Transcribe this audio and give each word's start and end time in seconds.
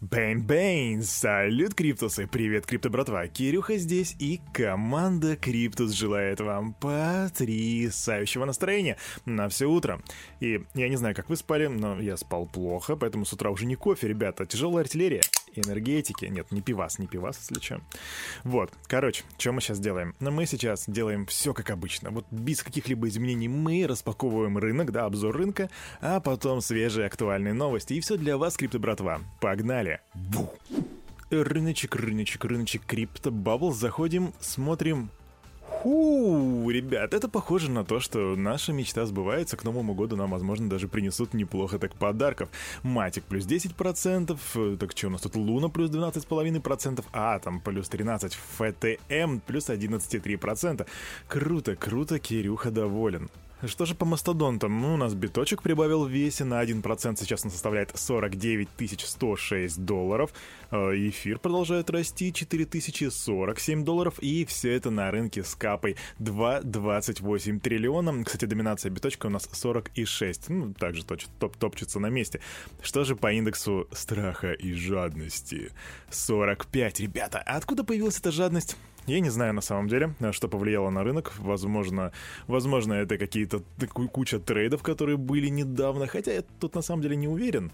Bang-bang! 0.00 1.02
Салют, 1.02 1.74
Криптусы! 1.74 2.26
Привет, 2.26 2.64
Крипто 2.64 2.88
братва! 2.88 3.26
Кирюха 3.28 3.76
здесь 3.76 4.16
и 4.18 4.40
команда 4.54 5.36
Криптус 5.36 5.92
желает 5.92 6.40
вам 6.40 6.72
потрясающего 6.72 8.46
настроения 8.46 8.96
на 9.26 9.50
все 9.50 9.66
утро. 9.66 10.00
И 10.40 10.64
я 10.74 10.88
не 10.88 10.96
знаю, 10.96 11.14
как 11.14 11.28
вы 11.28 11.36
спали, 11.36 11.66
но 11.66 12.00
я 12.00 12.16
спал 12.16 12.46
плохо, 12.46 12.96
поэтому 12.96 13.26
с 13.26 13.34
утра 13.34 13.50
уже 13.50 13.66
не 13.66 13.74
кофе, 13.74 14.08
ребята, 14.08 14.46
тяжелая 14.46 14.84
артиллерия 14.84 15.20
энергетики. 15.60 16.26
Нет, 16.26 16.50
не 16.50 16.60
пивас, 16.60 16.98
не 16.98 17.06
пивас, 17.06 17.38
если 17.38 17.64
что. 17.64 17.80
Вот, 18.44 18.72
короче, 18.86 19.24
что 19.38 19.52
мы 19.52 19.60
сейчас 19.60 19.78
делаем? 19.78 20.14
Ну, 20.20 20.30
мы 20.30 20.46
сейчас 20.46 20.84
делаем 20.86 21.26
все 21.26 21.54
как 21.54 21.70
обычно. 21.70 22.10
Вот 22.10 22.26
без 22.30 22.62
каких-либо 22.62 23.08
изменений 23.08 23.48
мы 23.48 23.86
распаковываем 23.86 24.58
рынок, 24.58 24.92
да, 24.92 25.04
обзор 25.04 25.36
рынка, 25.36 25.70
а 26.00 26.20
потом 26.20 26.60
свежие 26.60 27.06
актуальные 27.06 27.54
новости. 27.54 27.94
И 27.94 28.00
все 28.00 28.16
для 28.16 28.36
вас, 28.36 28.56
крипто 28.56 28.78
братва. 28.78 29.20
Погнали! 29.40 30.00
Бу! 30.14 30.52
Рыночек, 31.30 31.94
рыночек, 31.94 32.44
рыночек, 32.44 32.84
крипто, 32.84 33.30
бабл, 33.30 33.72
заходим, 33.72 34.32
смотрим, 34.40 35.10
Ху, 35.82 36.68
ребят, 36.68 37.14
это 37.14 37.26
похоже 37.26 37.70
на 37.70 37.86
то, 37.86 38.00
что 38.00 38.36
наша 38.36 38.70
мечта 38.70 39.06
сбывается. 39.06 39.56
К 39.56 39.64
Новому 39.64 39.94
году 39.94 40.14
нам, 40.14 40.30
возможно, 40.30 40.68
даже 40.68 40.88
принесут 40.88 41.32
неплохо 41.32 41.78
так 41.78 41.94
подарков. 41.94 42.50
Матик 42.82 43.24
плюс 43.24 43.46
10%, 43.46 44.76
так 44.76 44.90
что 44.92 45.06
у 45.06 45.10
нас 45.10 45.22
тут 45.22 45.36
Луна 45.36 45.70
плюс 45.70 45.90
12,5%, 45.90 47.02
Атом 47.14 47.60
плюс 47.60 47.88
13%, 47.88 48.34
ФТМ 48.58 49.38
плюс 49.38 49.70
11,3%. 49.70 50.86
Круто, 51.28 51.76
круто, 51.76 52.18
Кирюха 52.18 52.70
доволен. 52.70 53.30
Что 53.66 53.84
же 53.84 53.94
по 53.94 54.06
мастодонтам? 54.06 54.80
Ну, 54.80 54.94
у 54.94 54.96
нас 54.96 55.12
биточек 55.14 55.62
прибавил 55.62 56.04
в 56.04 56.08
весе 56.10 56.44
на 56.44 56.62
1%, 56.62 57.16
сейчас 57.18 57.44
он 57.44 57.50
составляет 57.50 57.90
49 57.94 58.68
106 59.00 59.84
долларов. 59.84 60.30
Э, 60.70 60.92
эфир 60.94 61.38
продолжает 61.38 61.90
расти, 61.90 62.32
4047 62.32 63.84
долларов, 63.84 64.18
и 64.20 64.44
все 64.44 64.72
это 64.72 64.90
на 64.90 65.10
рынке 65.10 65.42
с 65.42 65.54
капой 65.54 65.96
2,28 66.20 67.60
триллиона. 67.60 68.24
Кстати, 68.24 68.44
доминация 68.44 68.90
биточка 68.90 69.26
у 69.26 69.30
нас 69.30 69.48
46, 69.52 70.48
ну, 70.48 70.72
также 70.74 71.04
точ, 71.04 71.26
топ, 71.38 71.56
топчется 71.56 71.98
на 71.98 72.08
месте. 72.08 72.40
Что 72.82 73.04
же 73.04 73.16
по 73.16 73.32
индексу 73.32 73.88
страха 73.92 74.52
и 74.52 74.72
жадности? 74.72 75.72
45, 76.10 77.00
ребята, 77.00 77.42
а 77.44 77.56
откуда 77.56 77.82
появилась 77.82 78.18
эта 78.18 78.30
жадность? 78.30 78.76
Я 79.06 79.18
не 79.20 79.30
знаю 79.30 79.54
на 79.54 79.62
самом 79.62 79.88
деле, 79.88 80.14
что 80.30 80.46
повлияло 80.46 80.90
на 80.90 81.02
рынок. 81.02 81.32
Возможно, 81.38 82.12
возможно 82.46 82.92
это 82.92 83.18
какие-то 83.18 83.62
куча 84.12 84.38
трейдов, 84.38 84.82
которые 84.82 85.16
были 85.16 85.48
недавно, 85.48 86.06
хотя 86.06 86.32
я 86.32 86.42
тут 86.60 86.74
на 86.74 86.82
самом 86.82 87.02
деле 87.02 87.16
не 87.16 87.26
уверен. 87.26 87.72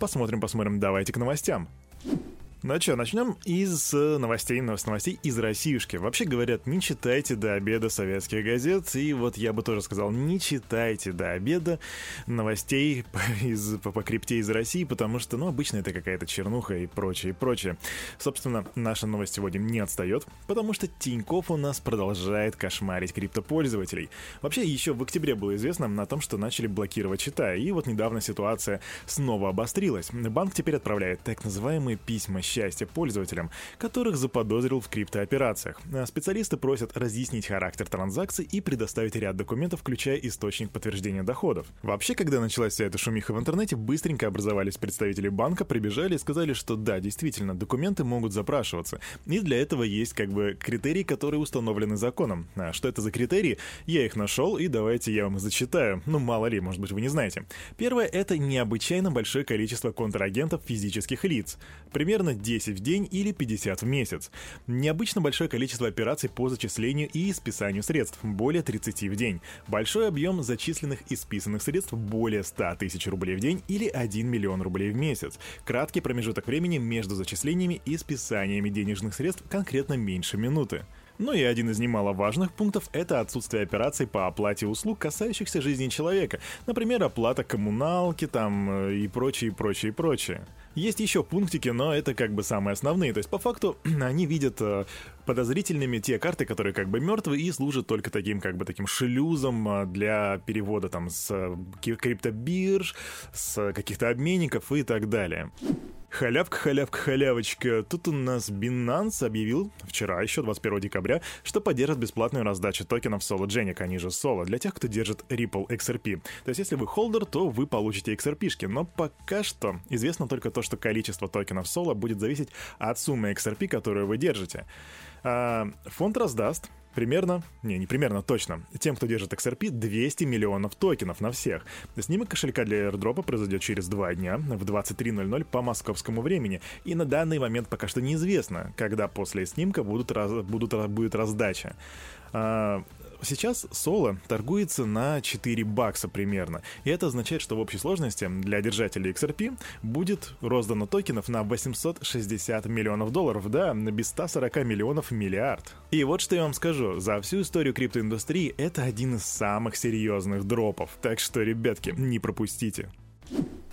Посмотрим, 0.00 0.40
посмотрим. 0.40 0.80
Давайте 0.80 1.12
к 1.12 1.16
новостям. 1.18 1.68
you 2.04 2.31
Ну 2.64 2.80
что, 2.80 2.94
начнем 2.94 3.36
из 3.44 3.92
э, 3.92 4.18
новостей, 4.18 4.62
с 4.62 4.86
новостей 4.86 5.18
из 5.24 5.36
Россиюшки. 5.36 5.96
Вообще 5.96 6.24
говорят, 6.24 6.64
не 6.64 6.80
читайте 6.80 7.34
до 7.34 7.54
обеда 7.54 7.88
советских 7.88 8.44
газет, 8.44 8.94
и 8.94 9.12
вот 9.14 9.36
я 9.36 9.52
бы 9.52 9.64
тоже 9.64 9.82
сказал, 9.82 10.12
не 10.12 10.38
читайте 10.38 11.10
до 11.10 11.32
обеда 11.32 11.80
новостей 12.28 13.04
из, 13.42 13.78
по, 13.80 13.90
по 13.90 14.04
крипте 14.04 14.36
из 14.36 14.48
России, 14.48 14.84
потому 14.84 15.18
что, 15.18 15.36
ну, 15.36 15.48
обычно 15.48 15.78
это 15.78 15.92
какая-то 15.92 16.24
чернуха 16.24 16.76
и 16.76 16.86
прочее, 16.86 17.30
и 17.30 17.34
прочее. 17.34 17.78
Собственно, 18.18 18.64
наша 18.76 19.08
новость 19.08 19.34
сегодня 19.34 19.58
не 19.58 19.80
отстает, 19.80 20.24
потому 20.46 20.72
что 20.72 20.86
Тиньков 20.86 21.50
у 21.50 21.56
нас 21.56 21.80
продолжает 21.80 22.54
кошмарить 22.54 23.12
криптопользователей. 23.12 24.08
Вообще, 24.40 24.62
еще 24.62 24.92
в 24.92 25.02
октябре 25.02 25.34
было 25.34 25.56
известно 25.56 26.00
о 26.00 26.06
том, 26.06 26.20
что 26.20 26.38
начали 26.38 26.68
блокировать 26.68 27.22
счета, 27.22 27.56
и 27.56 27.72
вот 27.72 27.88
недавно 27.88 28.20
ситуация 28.20 28.80
снова 29.06 29.48
обострилась. 29.48 30.10
Банк 30.12 30.54
теперь 30.54 30.76
отправляет 30.76 31.24
так 31.24 31.42
называемые 31.42 31.96
письма 31.96 32.40
счастья 32.52 32.86
пользователям, 32.86 33.50
которых 33.78 34.16
заподозрил 34.16 34.80
в 34.80 34.88
криптооперациях. 34.88 35.80
А 35.92 36.06
специалисты 36.06 36.56
просят 36.56 36.96
разъяснить 36.96 37.46
характер 37.46 37.86
транзакций 37.88 38.44
и 38.44 38.60
предоставить 38.60 39.16
ряд 39.16 39.36
документов, 39.36 39.80
включая 39.80 40.16
источник 40.16 40.70
подтверждения 40.70 41.22
доходов. 41.22 41.66
Вообще, 41.82 42.14
когда 42.14 42.40
началась 42.40 42.74
вся 42.74 42.84
эта 42.84 42.98
шумиха 42.98 43.32
в 43.32 43.38
интернете, 43.38 43.76
быстренько 43.76 44.26
образовались 44.26 44.76
представители 44.76 45.28
банка, 45.28 45.64
прибежали 45.64 46.14
и 46.14 46.18
сказали, 46.18 46.52
что 46.52 46.76
да, 46.76 47.00
действительно, 47.00 47.54
документы 47.54 48.04
могут 48.04 48.32
запрашиваться. 48.32 49.00
И 49.26 49.40
для 49.40 49.60
этого 49.60 49.82
есть 49.82 50.12
как 50.12 50.30
бы 50.30 50.56
критерии, 50.60 51.02
которые 51.02 51.40
установлены 51.40 51.96
законом. 51.96 52.48
А 52.56 52.72
что 52.72 52.88
это 52.88 53.00
за 53.00 53.10
критерии? 53.10 53.58
Я 53.86 54.04
их 54.04 54.16
нашел, 54.16 54.58
и 54.58 54.68
давайте 54.68 55.12
я 55.12 55.24
вам 55.24 55.38
зачитаю. 55.38 56.02
Ну, 56.06 56.18
мало 56.18 56.46
ли, 56.46 56.60
может 56.60 56.80
быть, 56.80 56.92
вы 56.92 57.00
не 57.00 57.08
знаете. 57.08 57.46
Первое— 57.76 58.06
это 58.12 58.36
необычайно 58.36 59.10
большое 59.10 59.44
количество 59.44 59.92
контрагентов 59.92 60.62
физических 60.66 61.24
лиц. 61.24 61.58
Примерно 61.92 62.34
10 62.42 62.78
в 62.78 62.80
день 62.80 63.08
или 63.10 63.32
50 63.32 63.82
в 63.82 63.86
месяц. 63.86 64.30
Необычно 64.66 65.20
большое 65.20 65.48
количество 65.48 65.88
операций 65.88 66.28
по 66.28 66.48
зачислению 66.48 67.08
и 67.08 67.32
списанию 67.32 67.82
средств, 67.82 68.18
более 68.22 68.62
30 68.62 69.04
в 69.04 69.16
день. 69.16 69.40
Большой 69.68 70.08
объем 70.08 70.42
зачисленных 70.42 71.00
и 71.08 71.16
списанных 71.16 71.62
средств 71.62 71.92
более 71.92 72.42
100 72.42 72.76
тысяч 72.76 73.06
рублей 73.06 73.36
в 73.36 73.40
день 73.40 73.62
или 73.68 73.86
1 73.88 74.26
миллион 74.26 74.60
рублей 74.62 74.90
в 74.90 74.96
месяц. 74.96 75.38
Краткий 75.64 76.00
промежуток 76.00 76.46
времени 76.46 76.78
между 76.78 77.14
зачислениями 77.14 77.80
и 77.84 77.96
списаниями 77.96 78.68
денежных 78.68 79.14
средств 79.14 79.44
конкретно 79.48 79.94
меньше 79.94 80.36
минуты. 80.36 80.84
Ну 81.18 81.32
и 81.32 81.42
один 81.42 81.70
из 81.70 81.78
немаловажных 81.78 82.52
пунктов— 82.52 82.88
это 82.92 83.20
отсутствие 83.20 83.62
операций 83.62 84.06
по 84.06 84.26
оплате 84.26 84.66
услуг, 84.66 84.98
касающихся 84.98 85.60
жизни 85.60 85.88
человека. 85.88 86.40
Например, 86.66 87.04
оплата 87.04 87.44
коммуналки 87.44 88.26
там 88.26 88.70
э, 88.70 88.94
и 88.96 89.08
прочее, 89.08 89.50
и 89.50 89.54
прочее, 89.54 89.92
и 89.92 89.94
прочее. 89.94 90.46
Есть 90.74 91.00
еще 91.00 91.22
пунктики, 91.22 91.68
но 91.68 91.94
это 91.94 92.14
как 92.14 92.32
бы 92.32 92.42
самые 92.42 92.72
основные. 92.72 93.12
То 93.12 93.18
есть, 93.18 93.28
по 93.28 93.38
факту, 93.38 93.76
они 94.00 94.26
видят 94.26 94.60
э, 94.60 94.84
подозрительными 95.26 95.98
те 95.98 96.18
карты, 96.18 96.46
которые 96.46 96.72
как 96.72 96.88
бы 96.88 96.98
мертвы 97.00 97.40
и 97.40 97.52
служат 97.52 97.86
только 97.86 98.10
таким 98.10 98.40
как 98.40 98.56
бы 98.56 98.64
таким 98.64 98.86
шлюзом 98.86 99.68
э, 99.68 99.86
для 99.86 100.40
перевода 100.46 100.88
там 100.88 101.10
с 101.10 101.30
э, 101.30 101.56
криптобирж, 101.82 102.94
с 103.34 103.72
каких-то 103.72 104.08
обменников 104.08 104.72
и 104.72 104.82
так 104.82 105.08
далее. 105.08 105.50
Халявка, 106.12 106.58
халявка, 106.58 106.98
халявочка. 106.98 107.82
Тут 107.84 108.06
у 108.06 108.12
нас 108.12 108.50
Binance 108.50 109.24
объявил 109.24 109.72
вчера, 109.84 110.20
еще 110.20 110.42
21 110.42 110.80
декабря, 110.80 111.22
что 111.42 111.62
поддержит 111.62 111.96
бесплатную 111.96 112.44
раздачу 112.44 112.84
токенов 112.84 113.22
Solo 113.22 113.46
Genic, 113.46 113.80
они 113.80 113.96
же 113.96 114.08
Solo, 114.08 114.44
для 114.44 114.58
тех, 114.58 114.74
кто 114.74 114.88
держит 114.88 115.24
Ripple 115.30 115.68
XRP. 115.68 116.20
То 116.44 116.48
есть, 116.50 116.58
если 116.58 116.74
вы 116.74 116.86
холдер, 116.86 117.24
то 117.24 117.48
вы 117.48 117.66
получите 117.66 118.12
XRP-шки, 118.12 118.68
но 118.68 118.84
пока 118.84 119.42
что 119.42 119.80
известно 119.88 120.28
только 120.28 120.50
то, 120.50 120.60
что 120.60 120.76
количество 120.76 121.28
токенов 121.28 121.64
Solo 121.64 121.94
будет 121.94 122.20
зависеть 122.20 122.50
от 122.78 122.98
суммы 122.98 123.32
XRP, 123.32 123.68
которую 123.68 124.06
вы 124.06 124.18
держите. 124.18 124.66
А, 125.24 125.66
фонд 125.86 126.18
раздаст 126.18 126.70
примерно, 126.94 127.42
не, 127.62 127.78
не 127.78 127.86
примерно, 127.86 128.22
точно, 128.22 128.62
тем, 128.78 128.96
кто 128.96 129.06
держит 129.06 129.32
XRP, 129.32 129.70
200 129.70 130.24
миллионов 130.24 130.74
токенов 130.74 131.20
на 131.20 131.30
всех. 131.30 131.64
Снимок 131.98 132.28
кошелька 132.28 132.64
для 132.64 132.88
airdrop 132.88 133.22
произойдет 133.22 133.62
через 133.62 133.88
два 133.88 134.14
дня 134.14 134.38
в 134.38 134.64
23.00 134.64 135.44
по 135.44 135.62
московскому 135.62 136.22
времени, 136.22 136.60
и 136.84 136.94
на 136.94 137.04
данный 137.04 137.38
момент 137.38 137.68
пока 137.68 137.88
что 137.88 138.00
неизвестно, 138.00 138.72
когда 138.76 139.08
после 139.08 139.46
снимка 139.46 139.82
будут, 139.82 140.12
раз, 140.12 140.32
будут, 140.44 140.90
будет 140.90 141.14
раздача. 141.14 141.76
А, 142.32 142.84
Сейчас 143.22 143.66
соло 143.70 144.18
торгуется 144.26 144.84
на 144.84 145.20
4 145.20 145.64
бакса 145.64 146.08
примерно, 146.08 146.62
и 146.82 146.90
это 146.90 147.06
означает, 147.06 147.40
что 147.40 147.56
в 147.56 147.60
общей 147.60 147.78
сложности 147.78 148.28
для 148.28 148.60
держателей 148.60 149.12
XRP 149.12 149.56
будет 149.82 150.34
роздано 150.40 150.86
токенов 150.86 151.28
на 151.28 151.44
860 151.44 152.66
миллионов 152.66 153.12
долларов, 153.12 153.48
да, 153.48 153.74
на 153.74 153.92
без 153.92 154.08
140 154.08 154.56
миллионов 154.64 155.12
миллиард. 155.12 155.74
И 155.92 156.02
вот 156.02 156.20
что 156.20 156.34
я 156.34 156.42
вам 156.42 156.52
скажу, 156.52 156.98
за 156.98 157.20
всю 157.20 157.42
историю 157.42 157.74
криптоиндустрии 157.74 158.54
это 158.58 158.82
один 158.82 159.14
из 159.16 159.24
самых 159.24 159.76
серьезных 159.76 160.44
дропов, 160.44 160.90
так 161.00 161.20
что, 161.20 161.42
ребятки, 161.42 161.94
не 161.96 162.18
пропустите. 162.18 162.90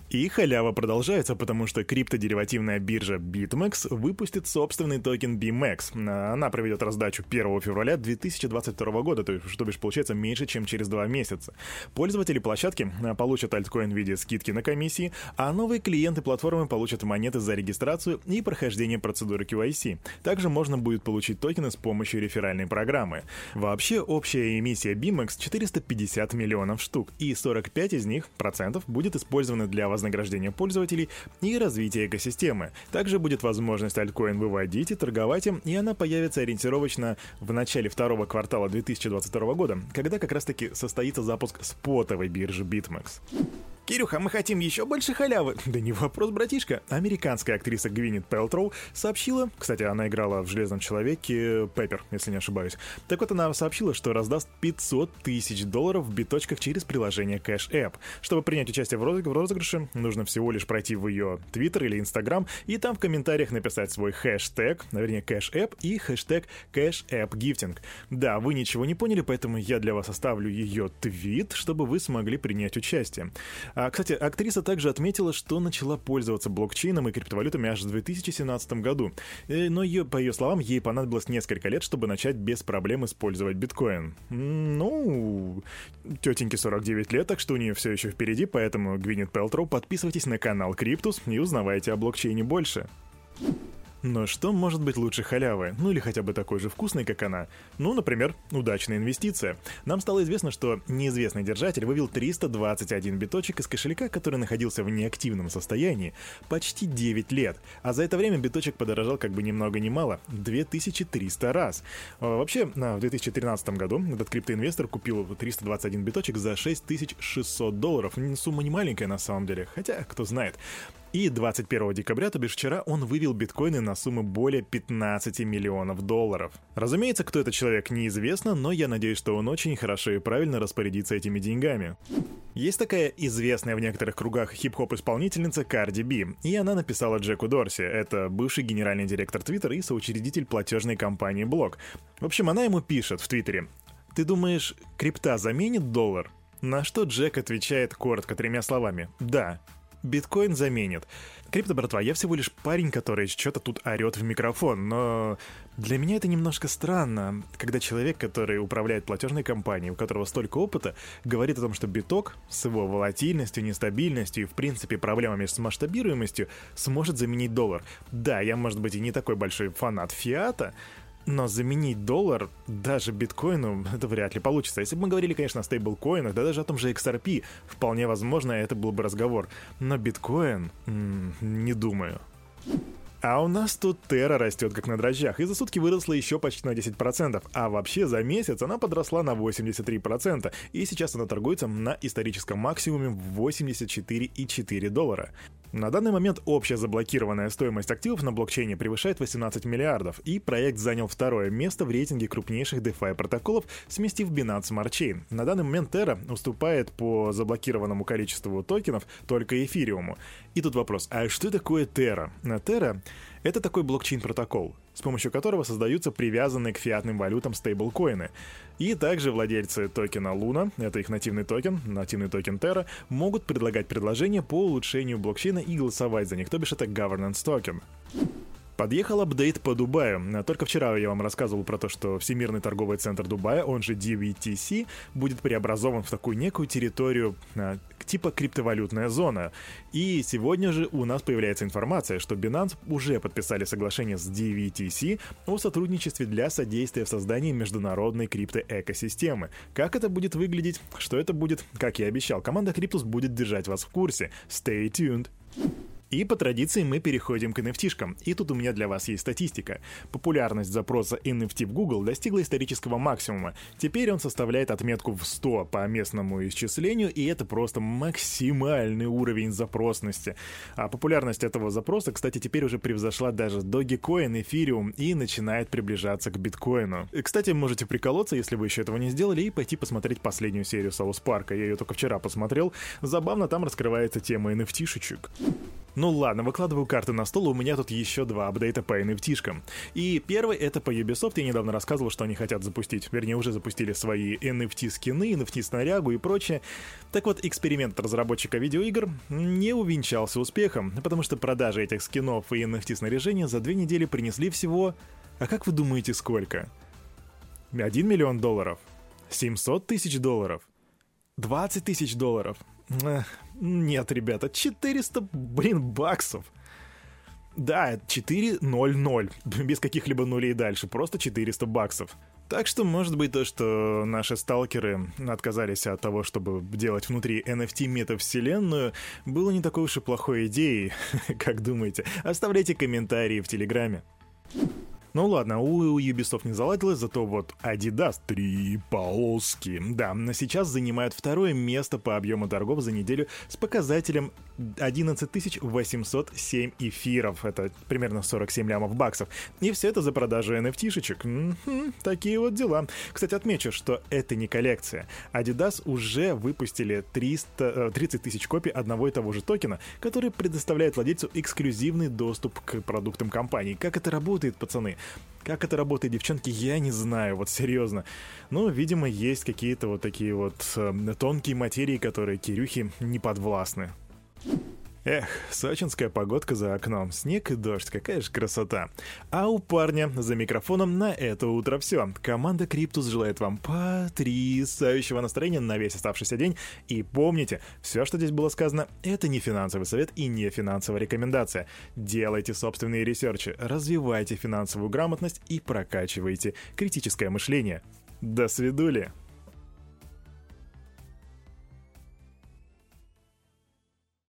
И 0.09 0.27
халява 0.27 0.71
продолжается, 0.71 1.35
потому 1.35 1.67
что 1.67 1.83
криптодеривативная 1.83 2.79
биржа 2.79 3.17
BitMEX 3.17 3.93
выпустит 3.93 4.47
собственный 4.47 4.97
токен 4.99 5.37
BMEX. 5.37 5.93
Она 6.33 6.49
проведет 6.49 6.81
раздачу 6.81 7.23
1 7.29 7.61
февраля 7.61 7.95
2022 7.95 9.01
года, 9.03 9.23
то 9.23 9.33
есть, 9.33 9.47
что 9.47 9.65
бишь, 9.65 9.77
получается 9.77 10.15
меньше, 10.15 10.47
чем 10.47 10.65
через 10.65 10.87
два 10.87 11.05
месяца. 11.05 11.53
Пользователи 11.93 12.39
площадки 12.39 12.91
а, 13.03 13.13
получат 13.13 13.53
альткоин 13.53 13.91
в 13.91 13.95
виде 13.95 14.17
скидки 14.17 14.49
на 14.49 14.63
комиссии, 14.63 15.11
а 15.37 15.53
новые 15.53 15.79
клиенты 15.79 16.23
платформы 16.23 16.67
получат 16.67 17.03
монеты 17.03 17.39
за 17.39 17.53
регистрацию 17.53 18.19
и 18.25 18.41
прохождение 18.41 18.97
процедуры 18.97 19.45
QIC. 19.45 19.99
Также 20.23 20.49
можно 20.49 20.79
будет 20.79 21.03
получить 21.03 21.39
токены 21.39 21.69
с 21.69 21.75
помощью 21.75 22.19
реферальной 22.19 22.65
программы. 22.65 23.25
Вообще, 23.53 24.01
общая 24.01 24.57
эмиссия 24.57 24.95
BMEX 24.95 25.35
450 25.37 26.33
миллионов 26.33 26.81
штук, 26.81 27.09
и 27.19 27.35
45 27.35 27.93
из 27.93 28.07
них 28.07 28.27
процентов 28.39 28.85
будет 28.87 29.15
использованы 29.15 29.67
для 29.67 29.83
возможности 29.87 29.98
вознаграждения 29.99 30.51
пользователей 30.51 31.09
и 31.41 31.57
развития 31.57 32.07
экосистемы. 32.07 32.71
Также 32.91 33.19
будет 33.19 33.43
возможность 33.43 33.97
альткоин 33.97 34.39
выводить 34.39 34.91
и 34.91 34.95
торговать 34.95 35.45
им, 35.45 35.61
и 35.65 35.75
она 35.75 35.93
появится 35.93 36.41
ориентировочно 36.41 37.17
в 37.41 37.51
начале 37.51 37.89
второго 37.89 38.25
квартала 38.25 38.69
2022 38.69 39.53
года, 39.53 39.79
когда 39.93 40.17
как 40.17 40.31
раз 40.31 40.45
таки 40.45 40.71
состоится 40.73 41.21
запуск 41.21 41.63
спотовой 41.63 42.29
биржи 42.29 42.63
BitMEX. 42.63 43.19
Кирюха, 43.89 44.19
мы 44.19 44.29
хотим 44.29 44.59
еще 44.59 44.85
больше 44.85 45.15
халявы. 45.15 45.55
Да 45.65 45.79
не 45.79 45.93
вопрос, 45.93 46.29
братишка. 46.29 46.83
Американская 46.89 47.55
актриса 47.55 47.89
Гвинет 47.89 48.23
Пелтроу 48.27 48.71
сообщила, 48.93 49.49
кстати, 49.57 49.81
она 49.81 50.07
играла 50.07 50.43
в 50.43 50.47
«Железном 50.47 50.79
человеке» 50.79 51.67
Пеппер, 51.73 52.03
если 52.11 52.29
не 52.29 52.37
ошибаюсь. 52.37 52.77
Так 53.07 53.21
вот, 53.21 53.31
она 53.31 53.51
сообщила, 53.55 53.95
что 53.95 54.13
раздаст 54.13 54.47
500 54.61 55.11
тысяч 55.23 55.63
долларов 55.63 56.05
в 56.05 56.13
биточках 56.13 56.59
через 56.59 56.83
приложение 56.83 57.39
Cash 57.39 57.71
App. 57.71 57.95
Чтобы 58.21 58.43
принять 58.43 58.69
участие 58.69 58.99
в, 58.99 59.03
розыгрыше, 59.03 59.89
нужно 59.95 60.23
всего 60.23 60.51
лишь 60.51 60.67
пройти 60.67 60.95
в 60.95 61.07
ее 61.07 61.39
Twitter 61.51 61.83
или 61.83 61.99
Instagram 61.99 62.45
и 62.67 62.77
там 62.77 62.95
в 62.95 62.99
комментариях 62.99 63.49
написать 63.49 63.91
свой 63.91 64.11
хэштег, 64.11 64.85
вернее, 64.91 65.23
Cash 65.23 65.51
App 65.53 65.75
и 65.81 65.97
хэштег 65.97 66.45
Cash 66.73 67.07
App 67.09 67.31
Gifting. 67.31 67.75
Да, 68.11 68.39
вы 68.39 68.53
ничего 68.53 68.85
не 68.85 68.93
поняли, 68.93 69.21
поэтому 69.21 69.57
я 69.57 69.79
для 69.79 69.95
вас 69.95 70.09
оставлю 70.09 70.47
ее 70.47 70.91
твит, 71.01 71.53
чтобы 71.53 71.87
вы 71.87 71.99
смогли 71.99 72.37
принять 72.37 72.77
участие. 72.77 73.31
А, 73.81 73.89
кстати, 73.91 74.11
актриса 74.11 74.61
также 74.61 74.89
отметила, 74.89 75.31
что 75.31 75.61
начала 75.61 75.95
пользоваться 75.95 76.49
блокчейном 76.49 77.07
и 77.07 77.13
криптовалютами 77.13 77.69
аж 77.69 77.81
в 77.81 77.89
2017 77.89 78.73
году. 78.73 79.13
Э, 79.47 79.69
но 79.69 79.83
ее, 79.83 80.03
по 80.03 80.17
ее 80.17 80.33
словам, 80.33 80.59
ей 80.59 80.81
понадобилось 80.81 81.29
несколько 81.29 81.69
лет, 81.69 81.81
чтобы 81.81 82.05
начать 82.05 82.35
без 82.35 82.61
проблем 82.61 83.05
использовать 83.05 83.55
биткоин. 83.55 84.15
Ну, 84.31 85.63
тетеньке 86.21 86.57
49 86.57 87.13
лет, 87.13 87.27
так 87.27 87.39
что 87.39 87.53
у 87.53 87.57
нее 87.57 87.73
все 87.73 87.91
еще 87.91 88.09
впереди, 88.09 88.45
поэтому, 88.45 88.97
Гвинет 88.97 89.31
Пелтроу, 89.31 89.65
подписывайтесь 89.65 90.25
на 90.25 90.37
канал 90.37 90.73
Криптус 90.73 91.21
и 91.25 91.39
узнавайте 91.39 91.93
о 91.93 91.95
блокчейне 91.95 92.43
больше. 92.43 92.89
Но 94.01 94.27
что 94.27 94.53
может 94.53 94.81
быть 94.81 94.95
лучше 94.95 95.23
халявы? 95.23 95.75
Ну 95.77 95.91
или 95.91 95.99
хотя 95.99 96.23
бы 96.23 96.33
такой 96.33 96.59
же 96.59 96.69
вкусной, 96.69 97.03
как 97.03 97.21
она? 97.23 97.47
Ну, 97.77 97.93
например, 97.93 98.33
удачная 98.51 98.97
инвестиция. 98.97 99.57
Нам 99.85 99.99
стало 99.99 100.23
известно, 100.23 100.51
что 100.51 100.79
неизвестный 100.87 101.43
держатель 101.43 101.85
вывел 101.85 102.07
321 102.07 103.17
биточек 103.17 103.59
из 103.59 103.67
кошелька, 103.67 104.07
который 104.07 104.37
находился 104.37 104.83
в 104.83 104.89
неактивном 104.89 105.49
состоянии, 105.49 106.13
почти 106.47 106.85
9 106.85 107.31
лет. 107.33 107.57
А 107.83 107.91
за 107.91 108.03
это 108.03 108.17
время 108.17 108.37
биточек 108.37 108.75
подорожал 108.75 109.17
как 109.17 109.31
бы 109.31 109.43
ни 109.43 109.51
много 109.51 109.79
ни 109.79 109.89
мало, 109.89 110.21
2300 110.29 111.51
раз. 111.51 111.83
А, 112.21 112.37
вообще, 112.37 112.65
в 112.65 112.99
2013 112.99 113.69
году 113.71 114.01
этот 114.13 114.29
криптоинвестор 114.29 114.87
купил 114.87 115.25
321 115.25 116.03
биточек 116.03 116.37
за 116.37 116.55
6600 116.55 117.79
долларов. 117.79 118.13
Сумма 118.35 118.63
не 118.63 118.69
маленькая 118.69 119.07
на 119.07 119.17
самом 119.17 119.45
деле, 119.45 119.67
хотя 119.75 120.03
кто 120.05 120.23
знает. 120.23 120.55
И 121.11 121.29
21 121.29 121.93
декабря, 121.93 122.29
то 122.29 122.37
бишь 122.37 122.53
вчера, 122.53 122.81
он 122.81 123.03
вывел 123.03 123.33
биткоины 123.33 123.81
на 123.81 123.95
сумму 123.95 124.21
более 124.21 124.61
15 124.61 125.39
миллионов 125.39 126.03
долларов. 126.03 126.53
Разумеется, 126.75 127.23
кто 127.23 127.39
этот 127.39 127.55
человек 127.55 127.89
неизвестно, 127.89 128.53
но 128.53 128.71
я 128.71 128.87
надеюсь, 128.87 129.17
что 129.17 129.35
он 129.35 129.47
очень 129.47 129.75
хорошо 129.75 130.11
и 130.11 130.19
правильно 130.19 130.59
распорядится 130.59 131.15
этими 131.15 131.39
деньгами. 131.39 131.97
Есть 132.53 132.77
такая 132.77 133.07
известная 133.07 133.75
в 133.75 133.79
некоторых 133.79 134.15
кругах 134.15 134.53
хип-хоп 134.53 134.93
исполнительница 134.93 135.63
Карди 135.63 136.03
Би, 136.03 136.27
и 136.43 136.55
она 136.55 136.75
написала 136.75 137.17
Джеку 137.17 137.47
Дорси, 137.47 137.81
это 137.81 138.29
бывший 138.29 138.63
генеральный 138.63 139.05
директор 139.05 139.41
Твиттера 139.41 139.75
и 139.75 139.81
соучредитель 139.81 140.45
платежной 140.45 140.95
компании 140.95 141.43
Блок. 141.43 141.79
В 142.19 142.25
общем, 142.25 142.49
она 142.49 142.65
ему 142.65 142.81
пишет 142.81 143.19
в 143.19 143.27
Твиттере, 143.27 143.67
«Ты 144.15 144.25
думаешь, 144.25 144.75
крипта 144.97 145.37
заменит 145.37 145.91
доллар?» 145.91 146.31
На 146.61 146.83
что 146.83 147.03
Джек 147.03 147.37
отвечает 147.37 147.95
коротко 147.95 148.35
тремя 148.35 148.61
словами 148.61 149.09
«Да» 149.19 149.61
биткоин 150.03 150.55
заменит. 150.55 151.07
Крипто, 151.51 151.73
братва, 151.73 151.99
я 151.99 152.13
всего 152.13 152.35
лишь 152.35 152.51
парень, 152.51 152.91
который 152.91 153.27
что-то 153.27 153.59
тут 153.59 153.81
орет 153.85 154.17
в 154.17 154.23
микрофон, 154.23 154.87
но 154.87 155.37
для 155.77 155.97
меня 155.97 156.17
это 156.17 156.27
немножко 156.27 156.67
странно, 156.67 157.41
когда 157.57 157.79
человек, 157.79 158.17
который 158.17 158.59
управляет 158.59 159.05
платежной 159.05 159.43
компанией, 159.43 159.91
у 159.91 159.95
которого 159.95 160.25
столько 160.25 160.59
опыта, 160.59 160.95
говорит 161.23 161.57
о 161.57 161.61
том, 161.61 161.73
что 161.73 161.87
биток 161.87 162.35
с 162.49 162.65
его 162.65 162.85
волатильностью, 162.87 163.63
нестабильностью 163.63 164.43
и, 164.43 164.45
в 164.45 164.51
принципе, 164.51 164.97
проблемами 164.97 165.47
с 165.47 165.57
масштабируемостью 165.57 166.49
сможет 166.75 167.17
заменить 167.17 167.53
доллар. 167.53 167.83
Да, 168.11 168.41
я, 168.41 168.55
может 168.55 168.79
быть, 168.79 168.93
и 168.93 168.99
не 168.99 169.11
такой 169.11 169.35
большой 169.35 169.69
фанат 169.69 170.11
фиата, 170.11 170.75
но 171.25 171.47
заменить 171.47 172.05
доллар 172.05 172.49
даже 172.67 173.11
биткоину 173.11 173.85
это 173.93 174.07
вряд 174.07 174.35
ли 174.35 174.41
получится. 174.41 174.81
Если 174.81 174.95
бы 174.95 175.03
мы 175.03 175.07
говорили, 175.09 175.33
конечно, 175.33 175.61
о 175.61 175.63
стейблкоинах, 175.63 176.33
да 176.33 176.43
даже 176.43 176.61
о 176.61 176.63
том 176.63 176.77
же 176.77 176.91
XRP, 176.91 177.43
вполне 177.67 178.07
возможно, 178.07 178.51
это 178.51 178.75
был 178.75 178.91
бы 178.91 179.03
разговор. 179.03 179.47
Но 179.79 179.97
биткоин, 179.97 180.71
м-м, 180.87 181.33
не 181.41 181.73
думаю. 181.73 182.19
А 183.21 183.43
у 183.43 183.49
нас 183.49 183.75
тут 183.75 183.99
Терра 184.07 184.37
растет 184.37 184.73
как 184.73 184.87
на 184.87 184.97
дрожжах, 184.97 185.41
и 185.41 185.43
за 185.43 185.53
сутки 185.53 185.77
выросла 185.77 186.13
еще 186.13 186.39
почти 186.39 186.65
на 186.65 186.71
10%, 186.71 187.43
а 187.51 187.69
вообще 187.69 188.07
за 188.07 188.23
месяц 188.23 188.61
она 188.61 188.77
подросла 188.77 189.23
на 189.23 189.31
83%, 189.31 190.53
и 190.71 190.85
сейчас 190.85 191.15
она 191.15 191.25
торгуется 191.25 191.67
на 191.67 191.97
историческом 192.01 192.59
максимуме 192.59 193.09
в 193.09 193.41
84,4 193.41 194.89
доллара. 194.89 195.31
На 195.71 195.91
данный 195.91 196.11
момент 196.11 196.41
общая 196.45 196.77
заблокированная 196.77 197.49
стоимость 197.49 197.91
активов 197.91 198.23
на 198.23 198.31
блокчейне 198.31 198.75
превышает 198.75 199.19
18 199.19 199.65
миллиардов, 199.65 200.19
и 200.19 200.39
проект 200.39 200.79
занял 200.79 201.07
второе 201.07 201.51
место 201.51 201.85
в 201.85 201.91
рейтинге 201.91 202.27
крупнейших 202.27 202.81
DeFi 202.81 203.13
протоколов, 203.13 203.65
сместив 203.87 204.31
Binance 204.31 204.71
Smart 204.71 204.89
Chain. 204.89 205.21
На 205.29 205.45
данный 205.45 205.63
момент 205.63 205.93
Terra 205.93 206.17
уступает 206.31 206.91
по 206.91 207.31
заблокированному 207.31 208.03
количеству 208.03 208.63
токенов 208.63 209.05
только 209.27 209.63
эфириуму. 209.63 210.17
И 210.55 210.61
тут 210.61 210.73
вопрос, 210.73 211.07
а 211.11 211.29
что 211.29 211.51
такое 211.51 211.85
Terra? 211.85 212.31
Terra— 212.43 212.99
это 213.43 213.61
такой 213.61 213.83
блокчейн-протокол, 213.83 214.75
с 214.93 215.01
помощью 215.01 215.31
которого 215.31 215.63
создаются 215.63 216.11
привязанные 216.11 216.73
к 216.73 216.77
фиатным 216.77 217.17
валютам 217.17 217.53
стейблкоины. 217.53 218.29
И 218.79 218.95
также 218.95 219.31
владельцы 219.31 219.87
токена 219.87 220.29
Luna, 220.29 220.71
это 220.77 220.99
их 220.99 221.09
нативный 221.09 221.43
токен, 221.43 221.79
нативный 221.85 222.29
токен 222.29 222.57
Terra, 222.57 222.85
могут 223.09 223.45
предлагать 223.45 223.87
предложения 223.87 224.41
по 224.41 224.65
улучшению 224.65 225.19
блокчейна 225.19 225.59
и 225.59 225.77
голосовать 225.77 226.27
за 226.27 226.35
них, 226.35 226.49
то 226.49 226.57
бишь 226.57 226.71
это 226.71 226.85
governance 226.85 227.43
токен. 227.43 227.81
Подъехал 228.79 229.19
апдейт 229.19 229.59
по 229.59 229.75
Дубаю. 229.75 230.41
Только 230.45 230.65
вчера 230.65 230.95
я 230.95 231.09
вам 231.09 231.21
рассказывал 231.21 231.65
про 231.65 231.77
то, 231.77 231.89
что 231.89 232.17
Всемирный 232.17 232.61
торговый 232.61 232.97
центр 232.97 233.27
Дубая, 233.27 233.65
он 233.65 233.83
же 233.83 233.93
DVTC, 233.93 234.87
будет 235.13 235.39
преобразован 235.39 236.01
в 236.01 236.09
такую 236.09 236.37
некую 236.37 236.65
территорию 236.65 237.35
а, 237.57 237.77
типа 238.09 238.31
криптовалютная 238.31 239.07
зона. 239.07 239.51
И 239.93 240.23
сегодня 240.23 240.71
же 240.71 240.89
у 240.91 241.05
нас 241.05 241.21
появляется 241.21 241.63
информация, 241.63 242.19
что 242.19 242.35
Binance 242.35 242.75
уже 242.87 243.19
подписали 243.19 243.65
соглашение 243.65 244.17
с 244.17 244.29
DVTC 244.29 245.19
о 245.45 245.57
сотрудничестве 245.57 246.25
для 246.25 246.49
содействия 246.49 247.05
в 247.05 247.09
создании 247.09 247.51
международной 247.51 248.27
криптоэкосистемы. 248.27 249.49
Как 249.73 249.95
это 249.95 250.09
будет 250.09 250.35
выглядеть, 250.35 250.81
что 250.97 251.17
это 251.17 251.33
будет, 251.33 251.63
как 251.77 251.99
я 251.99 252.07
обещал, 252.07 252.41
команда 252.41 252.73
Криптус 252.73 253.03
будет 253.03 253.33
держать 253.33 253.67
вас 253.67 253.83
в 253.83 253.89
курсе. 253.89 254.31
Stay 254.49 254.89
tuned! 254.89 255.27
И 256.09 256.23
по 256.23 256.35
традиции 256.35 256.83
мы 256.83 256.99
переходим 256.99 257.53
к 257.53 257.59
NFT-шкам. 257.59 258.17
И 258.25 258.33
тут 258.33 258.51
у 258.51 258.55
меня 258.55 258.73
для 258.73 258.87
вас 258.87 259.07
есть 259.07 259.21
статистика. 259.21 259.79
Популярность 260.11 260.71
запроса 260.71 261.17
NFT 261.23 261.67
в 261.67 261.73
Google 261.73 262.03
достигла 262.03 262.41
исторического 262.41 262.97
максимума. 262.97 263.53
Теперь 263.77 264.11
он 264.11 264.19
составляет 264.19 264.71
отметку 264.71 265.13
в 265.13 265.23
100 265.23 265.65
по 265.65 265.87
местному 265.87 266.47
исчислению, 266.47 267.13
и 267.13 267.25
это 267.25 267.45
просто 267.45 267.79
максимальный 267.79 269.05
уровень 269.05 269.51
запросности. 269.51 270.35
А 270.75 270.87
популярность 270.87 271.43
этого 271.43 271.69
запроса, 271.69 272.11
кстати, 272.11 272.39
теперь 272.39 272.65
уже 272.65 272.79
превзошла 272.79 273.31
даже 273.31 273.59
Dogecoin, 273.59 274.43
Ethereum 274.43 274.93
и 274.97 275.13
начинает 275.13 275.69
приближаться 275.69 276.31
к 276.31 276.39
биткоину. 276.39 277.07
И, 277.11 277.21
кстати, 277.21 277.51
можете 277.51 277.85
приколоться, 277.85 278.35
если 278.35 278.55
вы 278.55 278.65
еще 278.65 278.81
этого 278.81 278.97
не 278.97 279.09
сделали, 279.09 279.43
и 279.43 279.49
пойти 279.49 279.75
посмотреть 279.75 280.21
последнюю 280.21 280.65
серию 280.65 280.91
Саус 280.91 281.19
Парка. 281.19 281.53
Я 281.53 281.65
ее 281.65 281.75
только 281.75 281.93
вчера 281.93 282.17
посмотрел. 282.19 282.73
Забавно 283.01 283.47
там 283.47 283.63
раскрывается 283.63 284.19
тема 284.19 284.51
NFT-шечек. 284.53 285.29
Ну 285.95 286.09
ладно, 286.11 286.43
выкладываю 286.43 286.85
карты 286.85 287.13
на 287.13 287.25
стол, 287.25 287.49
у 287.49 287.53
меня 287.53 287.75
тут 287.75 287.91
еще 287.91 288.25
два 288.25 288.47
апдейта 288.47 288.83
по 288.83 288.99
NFT-шкам. 289.01 289.61
И 289.93 290.19
первый 290.25 290.57
это 290.57 290.79
по 290.79 290.93
Ubisoft, 290.93 291.33
я 291.37 291.43
недавно 291.43 291.71
рассказывал, 291.71 292.09
что 292.09 292.23
они 292.23 292.35
хотят 292.35 292.63
запустить, 292.63 293.09
вернее 293.11 293.35
уже 293.35 293.51
запустили 293.51 293.93
свои 293.93 294.37
NFT-скины, 294.37 295.33
NFT-снарягу 295.33 296.11
и 296.11 296.17
прочее. 296.17 296.61
Так 297.11 297.25
вот, 297.25 297.43
эксперимент 297.43 297.99
разработчика 297.99 298.57
видеоигр 298.57 299.09
не 299.29 299.73
увенчался 299.73 300.39
успехом, 300.39 300.91
потому 301.03 301.23
что 301.23 301.37
продажи 301.37 301.83
этих 301.83 302.01
скинов 302.01 302.51
и 302.53 302.61
NFT-снаряжения 302.61 303.47
за 303.47 303.59
две 303.59 303.75
недели 303.75 304.05
принесли 304.05 304.49
всего... 304.49 304.95
А 305.39 305.47
как 305.47 305.67
вы 305.67 305.71
думаете, 305.71 306.13
сколько? 306.13 306.69
1 307.71 308.07
миллион 308.07 308.39
долларов? 308.39 308.77
700 309.29 309.87
тысяч 309.87 310.19
долларов? 310.19 310.61
20 311.37 311.85
тысяч 311.85 312.15
долларов? 312.15 312.57
Нет, 313.59 314.11
ребята, 314.11 314.49
400, 314.49 315.21
блин, 315.31 315.81
баксов. 315.81 316.45
Да, 317.57 317.95
4.00, 317.95 319.31
без 319.63 319.79
каких-либо 319.79 320.25
нулей 320.25 320.53
дальше, 320.53 320.87
просто 320.87 321.19
400 321.19 321.65
баксов. 321.65 322.15
Так 322.47 322.65
что, 322.65 322.83
может 322.83 323.15
быть, 323.15 323.31
то, 323.31 323.45
что 323.45 324.05
наши 324.05 324.35
сталкеры 324.35 325.11
отказались 325.27 325.85
от 325.85 326.01
того, 326.01 326.23
чтобы 326.23 326.61
делать 326.75 327.07
внутри 327.07 327.43
NFT 327.43 327.87
метавселенную, 327.87 328.93
было 329.25 329.51
не 329.51 329.61
такой 329.61 329.83
уж 329.83 329.97
и 329.97 329.99
плохой 329.99 330.47
идеей, 330.47 330.93
как 331.39 331.61
думаете. 331.61 332.05
Оставляйте 332.23 332.73
комментарии 332.73 333.41
в 333.41 333.47
Телеграме. 333.47 334.03
Ну 335.13 335.25
ладно, 335.27 335.59
у 335.59 335.99
Ubisoft 335.99 336.41
не 336.43 336.53
заладилось, 336.53 336.99
зато 336.99 337.25
вот 337.25 337.55
Adidas 337.63 338.19
три 338.27 338.79
полоски. 338.91 339.81
Да, 339.91 340.15
сейчас 340.33 340.67
занимают 340.67 341.13
второе 341.13 341.53
место 341.53 341.97
по 341.97 342.15
объему 342.15 342.47
торгов 342.47 342.81
за 342.81 342.91
неделю 342.91 343.27
с 343.47 343.57
показателем 343.57 344.31
11 344.79 345.61
807 345.61 346.71
эфиров. 346.79 347.45
Это 347.45 347.71
примерно 347.87 348.21
47 348.21 348.69
лямов 348.69 348.95
баксов. 348.95 349.29
И 349.61 349.71
все 349.71 349.89
это 349.89 350.01
за 350.01 350.11
продажу 350.11 350.55
NFT-шечек. 350.55 351.25
М-м, 351.25 351.93
такие 352.03 352.39
вот 352.39 352.53
дела. 352.53 352.85
Кстати, 353.11 353.33
отмечу, 353.33 353.71
что 353.71 354.01
это 354.09 354.35
не 354.35 354.47
коллекция. 354.47 355.07
Adidas 355.33 355.81
уже 355.85 356.35
выпустили 356.35 357.03
300, 357.13 357.91
30 357.91 358.21
э, 358.21 358.23
тысяч 358.23 358.47
копий 358.47 358.69
одного 358.69 359.07
и 359.07 359.11
того 359.11 359.31
же 359.31 359.41
токена, 359.41 359.79
который 359.99 360.29
предоставляет 360.29 360.95
владельцу 360.97 361.29
эксклюзивный 361.33 362.09
доступ 362.09 362.59
к 362.59 362.81
продуктам 362.81 363.29
компании. 363.29 363.73
Как 363.73 363.97
это 363.97 364.11
работает, 364.11 364.55
пацаны? 364.55 364.97
Как 365.43 365.63
это 365.63 365.77
работает, 365.77 366.13
девчонки, 366.13 366.49
я 366.49 366.79
не 366.79 366.91
знаю, 366.91 367.35
вот 367.35 367.49
серьезно. 367.49 368.03
Ну, 368.49 368.69
видимо, 368.69 369.07
есть 369.07 369.45
какие-то 369.45 369.87
вот 369.87 370.01
такие 370.01 370.35
вот 370.35 370.55
э, 370.75 371.13
тонкие 371.17 371.55
материи, 371.55 371.97
которые 371.97 372.37
Кирюхи 372.37 372.91
не 372.99 373.19
подвластны. 373.19 373.91
Эх, 375.09 375.25
сочинская 375.49 376.07
погодка 376.07 376.53
за 376.53 376.75
окном, 376.75 377.11
снег 377.11 377.49
и 377.49 377.55
дождь, 377.55 377.89
какая 377.89 378.21
же 378.21 378.31
красота. 378.31 378.91
А 379.31 379.47
у 379.47 379.57
парня 379.57 380.07
за 380.15 380.35
микрофоном 380.35 380.99
на 380.99 381.11
это 381.11 381.47
утро 381.47 381.79
все. 381.79 382.13
Команда 382.21 382.67
Криптус 382.67 383.07
желает 383.07 383.39
вам 383.39 383.57
потрясающего 383.57 385.19
настроения 385.21 385.61
на 385.61 385.79
весь 385.79 385.95
оставшийся 385.95 386.37
день. 386.37 386.55
И 386.89 387.01
помните, 387.01 387.59
все, 387.81 388.05
что 388.05 388.17
здесь 388.19 388.29
было 388.29 388.49
сказано, 388.49 388.87
это 389.01 389.27
не 389.27 389.39
финансовый 389.39 389.85
совет 389.85 390.11
и 390.15 390.27
не 390.27 390.47
финансовая 390.51 391.01
рекомендация. 391.01 391.65
Делайте 391.95 392.53
собственные 392.53 393.03
ресерчи, 393.03 393.55
развивайте 393.57 394.35
финансовую 394.35 394.91
грамотность 394.91 395.41
и 395.47 395.59
прокачивайте 395.59 396.53
критическое 396.75 397.31
мышление. 397.31 397.81
До 398.21 398.47
свидули! 398.47 399.11